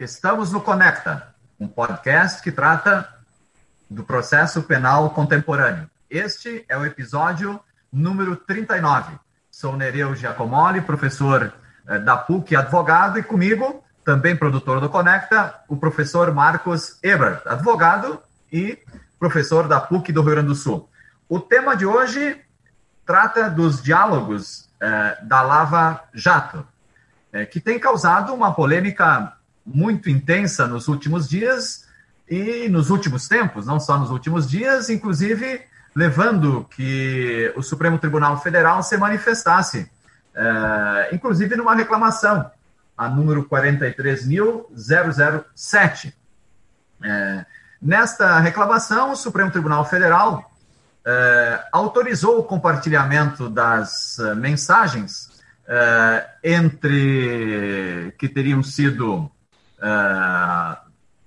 [0.00, 3.06] Estamos no Conecta, um podcast que trata
[3.90, 5.90] do processo penal contemporâneo.
[6.08, 7.60] Este é o episódio
[7.92, 9.18] número 39.
[9.50, 11.52] Sou Nereu Giacomoli, professor
[11.86, 18.22] eh, da PUC, advogado, e comigo, também produtor do Conecta, o professor Marcos Ebert, advogado
[18.50, 18.78] e
[19.18, 20.88] professor da PUC do Rio Grande do Sul.
[21.28, 22.40] O tema de hoje
[23.04, 26.66] trata dos diálogos eh, da Lava Jato,
[27.34, 31.88] eh, que tem causado uma polêmica muito intensa nos últimos dias
[32.28, 35.62] e nos últimos tempos, não só nos últimos dias, inclusive
[35.94, 39.88] levando que o Supremo Tribunal Federal se manifestasse,
[40.34, 42.50] é, inclusive numa reclamação,
[42.96, 46.14] a número 43.007.
[47.02, 47.44] É,
[47.82, 50.48] nesta reclamação, o Supremo Tribunal Federal
[51.04, 55.28] é, autorizou o compartilhamento das mensagens
[56.42, 59.30] entre que teriam sido
[59.80, 60.76] uh,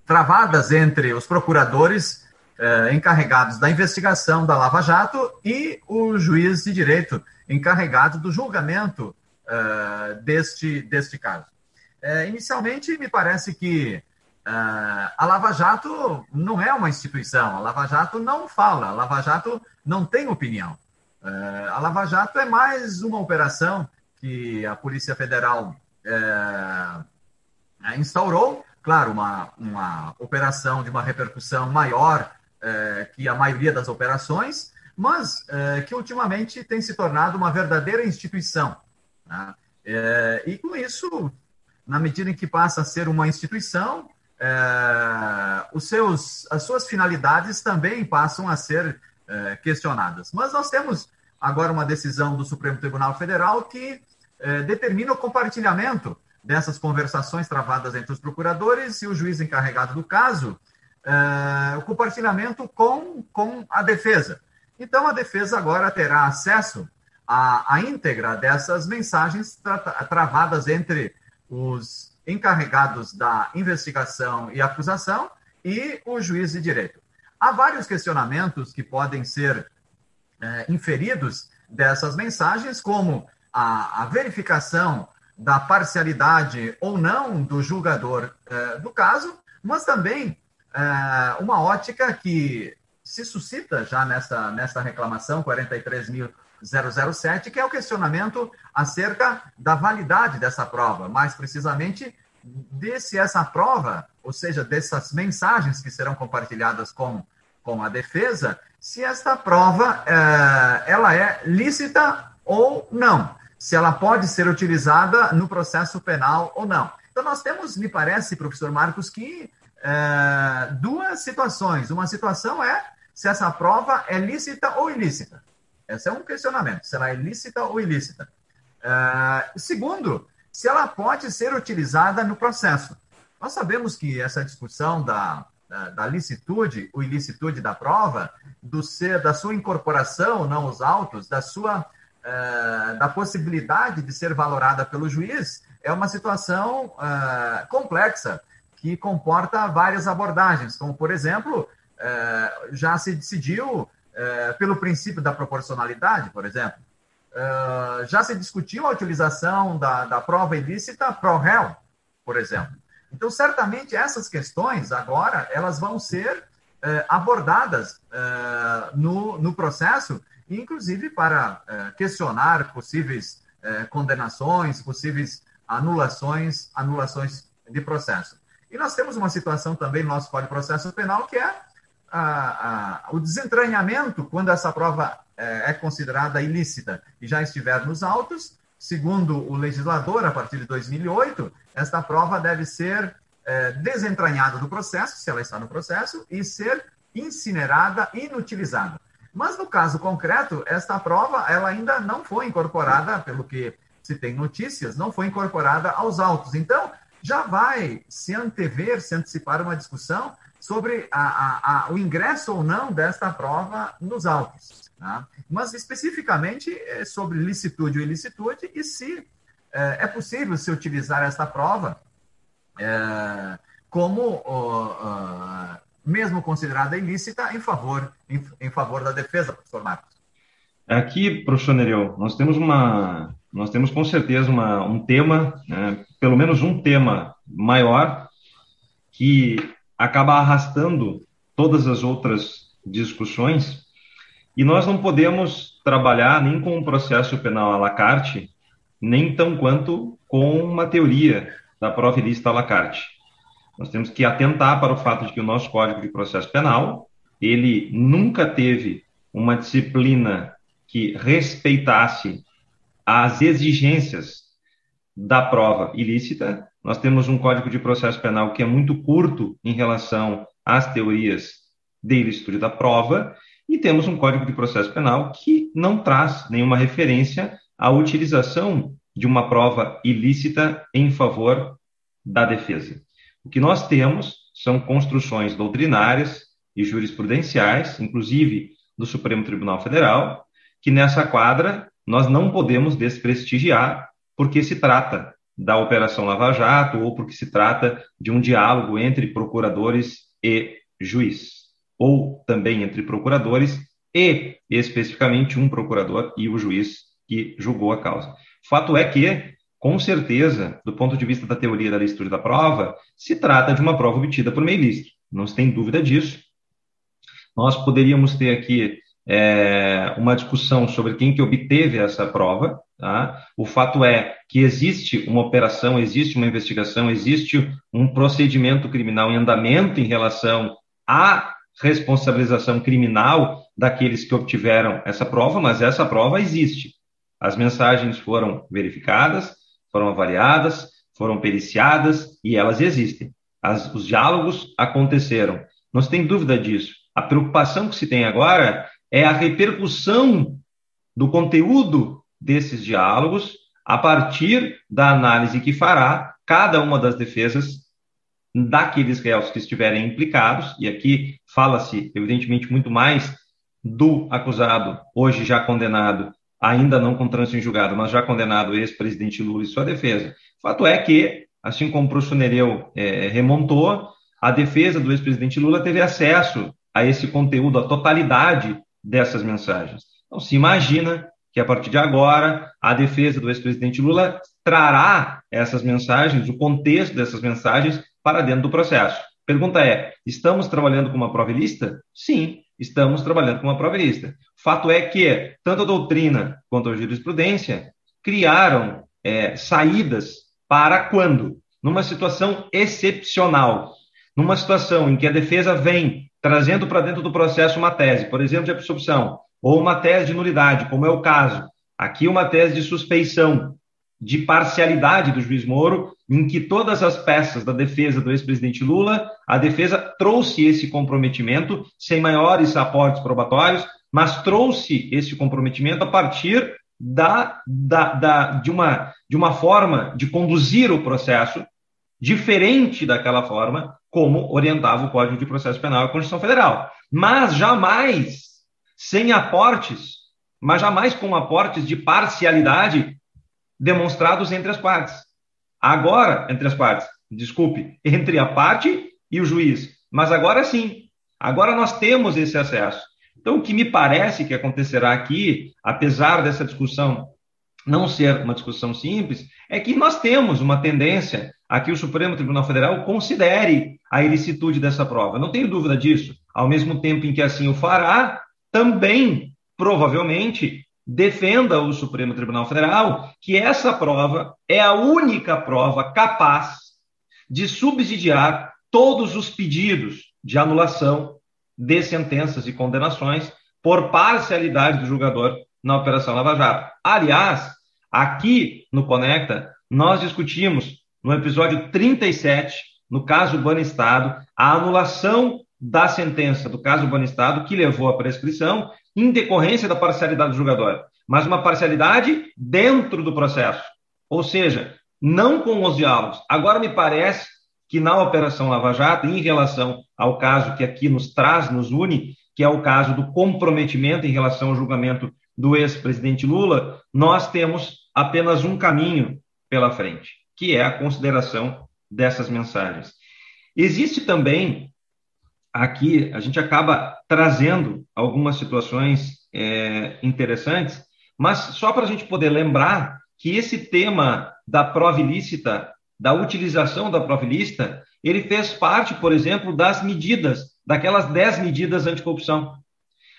[0.05, 2.25] travadas entre os procuradores
[2.59, 9.15] uh, encarregados da investigação da Lava Jato e o juiz de direito encarregado do julgamento
[9.45, 11.45] uh, deste, deste caso.
[12.27, 14.01] inicialmente, me parece que
[14.45, 19.61] a Lava Jato não é uma instituição, a Lava Jato não fala, a Lava Jato
[19.85, 20.77] não tem opinião.
[21.23, 23.88] a Lava Jato é mais uma operação
[24.19, 25.73] que a Polícia Federal
[27.83, 32.31] né, instaurou, claro, uma, uma operação de uma repercussão maior
[32.61, 38.05] é, que a maioria das operações, mas é, que ultimamente tem se tornado uma verdadeira
[38.05, 38.77] instituição.
[39.27, 39.53] Né?
[39.85, 41.29] É, e com isso,
[41.85, 44.09] na medida em que passa a ser uma instituição,
[45.71, 48.99] os seus, as suas finalidades também passam a ser
[49.61, 50.33] questionadas.
[50.33, 51.07] Mas nós temos
[51.39, 54.01] agora uma decisão do Supremo Tribunal Federal que
[54.67, 60.59] determina o compartilhamento dessas conversações travadas entre os procuradores e o juiz encarregado do caso,
[61.06, 64.41] uh, o compartilhamento com, com a defesa.
[64.78, 66.88] Então, a defesa agora terá acesso
[67.25, 71.16] à, à íntegra dessas mensagens tra travadas entre
[71.50, 75.29] os encarregados da investigação e acusação
[75.63, 77.00] e o juiz de direito.
[77.40, 79.69] Há vários questionamentos que podem ser
[80.41, 85.07] é, inferidos dessas mensagens, como a, a verificação
[85.38, 90.38] da parcialidade ou não do julgador eh, do caso, mas também
[90.73, 92.73] eh, uma ótica que
[93.03, 100.66] se suscita já nessa, nessa reclamação 43.007, que é o questionamento acerca da validade dessa
[100.66, 107.25] prova, mais precisamente de se essa prova, ou seja, dessas mensagens que serão compartilhadas com,
[107.61, 114.28] com a defesa, se esta prova eh, ela é lícita ou não se ela pode
[114.28, 116.91] ser utilizada no processo penal ou não.
[117.09, 119.50] Então, nós temos, me parece, professor Marcos, que
[119.81, 121.90] é, duas situações.
[121.90, 125.41] Uma situação é se essa prova é lícita ou ilícita.
[125.88, 126.84] Esse é um questionamento.
[126.84, 128.28] Se ela é lícita ou ilícita.
[128.84, 132.97] É, segundo, se ela pode ser utilizada no processo.
[133.40, 138.29] Nós sabemos que essa discussão da, da, da licitude ou ilicitude da prova,
[138.62, 141.90] do ser, da sua incorporação, não os autos, da sua
[142.23, 148.41] uh, da possibilidade de ser valorada pelo juiz é uma situação uh, complexa,
[148.78, 153.89] que comporta várias abordagens, como, por exemplo, uh, já se decidiu
[154.59, 156.78] pelo princípio da proporcionalidade, por exemplo,
[158.06, 161.75] já se discutiu a utilização da, da prova ilícita pro réu,
[162.23, 162.75] por exemplo.
[163.11, 166.44] Então, certamente, essas questões, agora, elas vão ser
[167.09, 168.00] abordadas
[168.94, 170.22] no, no processo
[170.59, 178.38] inclusive para é, questionar possíveis é, condenações, possíveis anulações, anulações de processo.
[178.69, 181.56] E nós temos uma situação também no nosso Código de Processo Penal que é
[182.12, 188.03] a, a, o desentranhamento quando essa prova é, é considerada ilícita e já estiver nos
[188.03, 188.58] autos.
[188.78, 193.16] Segundo o legislador, a partir de 2008, esta prova deve ser
[193.82, 198.99] desentranhada do processo, se ela está no processo, e ser incinerada, inutilizada.
[199.34, 204.34] Mas no caso concreto, esta prova ela ainda não foi incorporada, pelo que se tem
[204.34, 206.53] notícias, não foi incorporada aos autos.
[206.53, 206.91] Então,
[207.22, 212.64] já vai se antever, se antecipar uma discussão sobre a, a, a, o ingresso ou
[212.64, 214.91] não desta prova nos autos.
[215.00, 215.28] Tá?
[215.50, 219.28] Mas especificamente é sobre licitude ou ilicitude e se
[219.74, 222.00] é, é possível se utilizar esta prova
[222.80, 223.59] é,
[223.90, 224.41] como
[226.05, 230.14] mesmo considerada ilícita, em favor, em, em favor da defesa, professor Marcos.
[230.88, 236.35] Aqui, professor Nereu, nós temos uma, nós temos com certeza uma, um tema, né, pelo
[236.35, 238.28] menos um tema maior,
[239.11, 239.55] que
[239.97, 241.22] acaba arrastando
[241.55, 243.84] todas as outras discussões,
[244.58, 248.49] e nós não podemos trabalhar nem com um processo penal à la carte,
[248.99, 253.12] nem tão quanto com uma teoria da prova ilícita à la carte.
[253.78, 257.10] Nós temos que atentar para o fato de que o nosso Código de Processo Penal,
[257.41, 259.03] ele nunca teve
[259.34, 260.53] uma disciplina
[260.88, 262.43] que respeitasse
[263.05, 264.43] as exigências
[265.15, 266.67] da prova ilícita.
[266.84, 271.63] Nós temos um Código de Processo Penal que é muito curto em relação às teorias
[272.01, 273.36] de ilicitude da prova,
[273.67, 279.25] e temos um Código de Processo Penal que não traz nenhuma referência à utilização de
[279.25, 281.77] uma prova ilícita em favor
[282.25, 283.01] da defesa.
[283.43, 286.43] O que nós temos são construções doutrinárias
[286.75, 290.45] e jurisprudenciais, inclusive do Supremo Tribunal Federal,
[290.81, 297.15] que nessa quadra nós não podemos desprestigiar, porque se trata da Operação Lava Jato ou
[297.15, 301.63] porque se trata de um diálogo entre procuradores e juiz,
[301.98, 303.79] ou também entre procuradores
[304.15, 308.34] e, especificamente, um procurador e o juiz que julgou a causa.
[308.69, 309.53] Fato é que,
[309.84, 313.82] com certeza, do ponto de vista da teoria da licitude da prova, se trata de
[313.82, 315.10] uma prova obtida por meio lícito.
[315.30, 316.39] Não se tem dúvida disso.
[317.53, 322.80] Nós poderíamos ter aqui é, uma discussão sobre quem que obteve essa prova.
[322.98, 323.46] Tá?
[323.58, 329.36] O fato é que existe uma operação, existe uma investigação, existe um procedimento criminal em
[329.36, 336.94] andamento em relação à responsabilização criminal daqueles que obtiveram essa prova, mas essa prova existe.
[337.38, 339.62] As mensagens foram verificadas,
[339.93, 343.31] foram avaliadas, foram periciadas e elas existem.
[343.62, 345.63] As, os diálogos aconteceram.
[345.93, 346.93] Não se tem dúvida disso.
[347.15, 350.57] A preocupação que se tem agora é a repercussão
[351.15, 353.55] do conteúdo desses diálogos
[353.86, 357.84] a partir da análise que fará cada uma das defesas
[358.55, 363.36] daqueles réus que estiverem implicados, e aqui fala-se, evidentemente, muito mais
[363.84, 366.31] do acusado, hoje já condenado,
[366.63, 370.33] ainda não com trânsito em julgado, mas já condenado ex-presidente Lula e sua defesa.
[370.62, 374.07] Fato é que, assim como o professor Nereu é, remontou,
[374.41, 380.03] a defesa do ex-presidente Lula teve acesso a esse conteúdo, a totalidade dessas mensagens.
[380.25, 385.83] Então, se imagina que a partir de agora a defesa do ex-presidente Lula trará essas
[385.83, 389.21] mensagens, o contexto dessas mensagens para dentro do processo.
[389.45, 392.00] Pergunta é: estamos trabalhando com uma prova ilícita?
[392.13, 394.33] Sim, estamos trabalhando com uma prova ilícita.
[394.63, 397.93] Fato é que tanto a doutrina quanto a jurisprudência
[398.24, 400.36] criaram é, saídas
[400.69, 401.57] para quando?
[401.83, 403.91] Numa situação excepcional,
[404.33, 408.39] numa situação em que a defesa vem trazendo para dentro do processo uma tese, por
[408.39, 411.67] exemplo, de absorção, ou uma tese de nulidade, como é o caso.
[411.98, 413.75] Aqui, uma tese de suspeição,
[414.19, 419.29] de parcialidade do juiz Moro, em que todas as peças da defesa do ex-presidente Lula,
[419.45, 426.75] a defesa trouxe esse comprometimento sem maiores aportes probatórios, mas trouxe esse comprometimento a partir
[427.00, 431.65] da, da, da, de, uma, de uma forma de conduzir o processo
[432.21, 436.91] diferente daquela forma como orientava o Código de Processo Penal e a Constituição Federal.
[437.12, 438.43] Mas jamais
[438.95, 440.17] sem aportes,
[440.62, 443.17] mas jamais com aportes de parcialidade
[443.79, 445.15] demonstrados entre as partes.
[445.82, 449.89] Agora, entre as partes, desculpe, entre a parte e o juiz.
[450.12, 453.12] Mas agora sim, agora nós temos esse acesso.
[453.44, 457.28] Então, o que me parece que acontecerá aqui, apesar dessa discussão
[457.86, 462.38] não ser uma discussão simples, é que nós temos uma tendência a que o Supremo
[462.38, 465.38] Tribunal Federal considere a ilicitude dessa prova.
[465.38, 466.34] Não tenho dúvida disso.
[466.56, 473.34] Ao mesmo tempo em que assim o fará, também, provavelmente, defenda o Supremo Tribunal Federal
[473.42, 476.78] que essa prova é a única prova capaz
[477.50, 481.33] de subsidiar todos os pedidos de anulação
[481.77, 483.51] de sentenças e condenações
[483.82, 486.92] por parcialidade do julgador na Operação Lava Jato.
[487.03, 487.72] Aliás,
[488.12, 492.75] aqui no Conecta, nós discutimos no episódio 37,
[493.10, 499.32] no caso Banestado, a anulação da sentença do caso Banestado que levou à prescrição em
[499.32, 503.84] decorrência da parcialidade do julgador, mas uma parcialidade dentro do processo.
[504.30, 506.42] Ou seja, não com os diálogos.
[506.50, 507.48] Agora me parece
[507.94, 512.34] que na Operação Lava Jato, em relação ao caso que aqui nos traz, nos une,
[512.56, 518.10] que é o caso do comprometimento em relação ao julgamento do ex-presidente Lula, nós temos
[518.12, 523.14] apenas um caminho pela frente que é a consideração dessas mensagens.
[523.76, 524.92] Existe também
[525.72, 531.00] aqui, a gente acaba trazendo algumas situações é, interessantes,
[531.38, 537.12] mas só para a gente poder lembrar que esse tema da prova ilícita, da utilização
[537.12, 542.75] da prova ilícita, ele fez parte, por exemplo, das medidas, daquelas 10 medidas anticorrupção.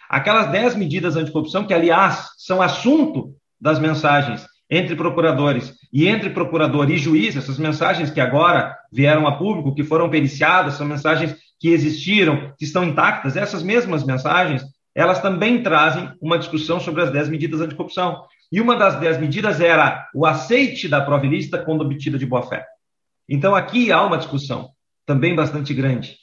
[0.06, 6.90] Aquelas 10 medidas anticorrupção, que, aliás, são assunto das mensagens entre procuradores e entre procurador
[6.90, 11.70] e juiz, essas mensagens que agora vieram a público, que foram periciadas, são mensagens que
[11.70, 14.62] existiram, que estão intactas, essas mesmas mensagens,
[14.94, 18.24] elas também trazem uma discussão sobre as 10 medidas anticorrupção.
[18.52, 22.73] E uma das 10 medidas era o aceite da prova ilícita quando obtida de boa-fé.
[23.28, 24.70] Então aqui há uma discussão
[25.06, 26.16] também bastante grande.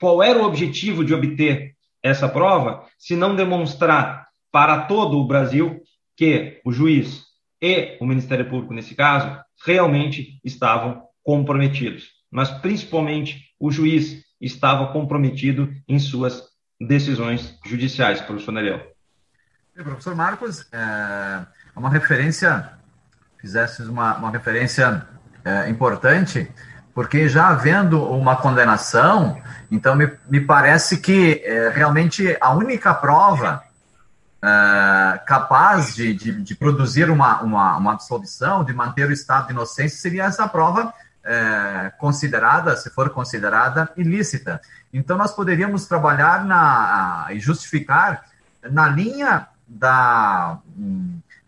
[0.00, 1.74] Qual era o objetivo de obter
[2.04, 5.82] essa prova, se não demonstrar para todo o Brasil
[6.14, 7.22] que o juiz
[7.62, 12.10] e o Ministério Público, nesse caso, realmente estavam comprometidos.
[12.30, 16.42] Mas, principalmente, o juiz estava comprometido em suas
[16.78, 18.80] decisões judiciais, professor Nereu.
[19.74, 22.78] Professor Marcos, é uma referência,
[23.40, 25.08] fizesse uma, uma referência
[25.44, 26.50] é, importante,
[26.94, 33.62] porque já havendo uma condenação, então me, me parece que é, realmente a única prova
[34.42, 39.52] é, capaz de, de, de, produzir uma, uma, uma, absolvição, de manter o estado de
[39.52, 40.92] inocência, seria essa prova
[41.24, 44.60] é, considerada, se for considerada, ilícita.
[44.92, 48.24] Então, nós poderíamos trabalhar na, e justificar
[48.70, 50.58] na linha da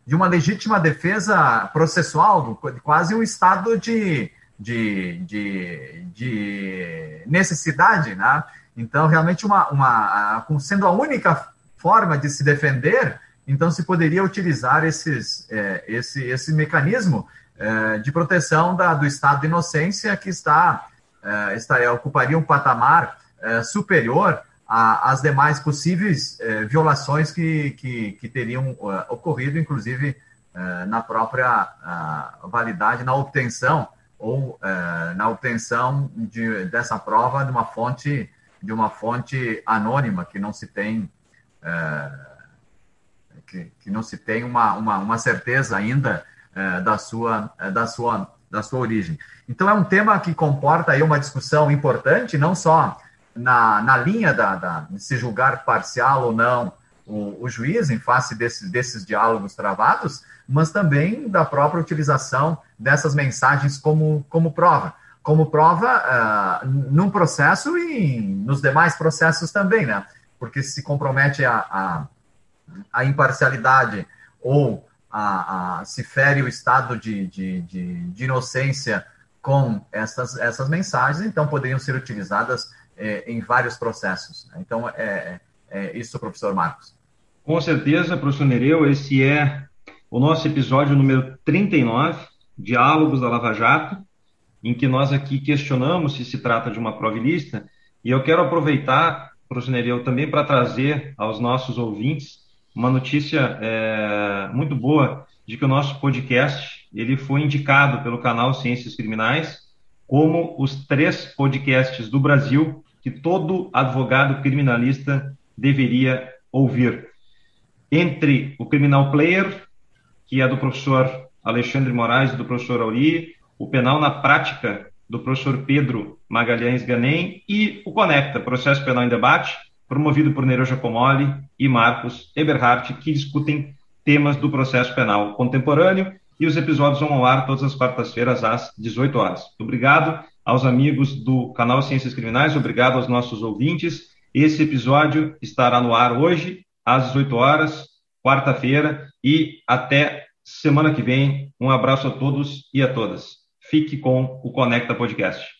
[0.06, 8.44] de uma legítima defesa processual, quase um estado de, de, de, de necessidade, né?
[8.76, 14.84] Então, realmente, uma, uma, sendo a única forma de se defender, então se poderia utilizar
[14.84, 17.26] esses, é, esse, esse mecanismo
[17.58, 20.86] é, de proteção da, do estado de inocência que está,
[21.22, 23.62] é, está ocuparia um patamar é,
[24.66, 30.16] superior às demais possíveis é, violações que, que, que teriam é, ocorrido, inclusive
[30.88, 31.68] na própria
[32.44, 33.86] validade, na obtenção
[34.18, 34.58] ou
[35.14, 38.30] na obtenção de, dessa prova de uma fonte
[38.62, 41.10] de uma fonte anônima que não se tem
[43.46, 46.24] que, que, não se tem uma, uma, uma certeza ainda
[46.82, 49.18] da sua da sua da sua origem.
[49.46, 52.96] Então é um tema que comporta aí uma discussão importante, não só
[53.36, 56.72] na, na linha da, da, se julgar parcial ou não
[57.06, 63.14] o, o juiz em face desse, desses diálogos travados, mas também da própria utilização dessas
[63.14, 64.94] mensagens como, como prova.
[65.22, 70.04] Como prova uh, num processo e nos demais processos também, né?
[70.38, 72.06] Porque se compromete a, a,
[72.92, 74.06] a imparcialidade
[74.40, 79.04] ou a, a, se fere o estado de, de, de, de inocência
[79.42, 82.70] com essas, essas mensagens, então poderiam ser utilizadas
[83.26, 84.48] em vários processos.
[84.58, 86.96] Então, é, é, é isso, professor Marcos.
[87.44, 89.64] Com certeza, professor Nereu, esse é
[90.10, 92.18] o nosso episódio número 39,
[92.58, 93.98] Diálogos da Lava Jato,
[94.62, 97.68] em que nós aqui questionamos se se trata de uma prova ilícita,
[98.04, 102.40] e eu quero aproveitar, professor Nereu, também para trazer aos nossos ouvintes
[102.74, 108.52] uma notícia é, muito boa de que o nosso podcast ele foi indicado pelo canal
[108.54, 109.66] Ciências Criminais
[110.06, 117.06] como os três podcasts do Brasil que todo advogado criminalista deveria ouvir.
[117.88, 119.62] Entre o Criminal Player,
[120.26, 121.08] que é do professor
[121.40, 127.44] Alexandre Moraes e do professor Auri, o Penal na Prática, do professor Pedro Magalhães Ganem,
[127.48, 129.56] e o Conecta, Processo Penal em Debate,
[129.88, 133.72] promovido por Nereu Giacomoli e Marcos Eberhardt, que discutem
[134.04, 138.70] temas do processo penal contemporâneo, e os episódios vão ao ar todas as quartas-feiras às
[138.76, 139.42] 18 horas.
[139.58, 144.14] Obrigado aos amigos do canal Ciências Criminais, obrigado aos nossos ouvintes.
[144.32, 147.88] Esse episódio estará no ar hoje, às 18 horas,
[148.22, 151.52] quarta-feira, e até semana que vem.
[151.60, 153.38] Um abraço a todos e a todas.
[153.60, 155.55] Fique com o Conecta Podcast.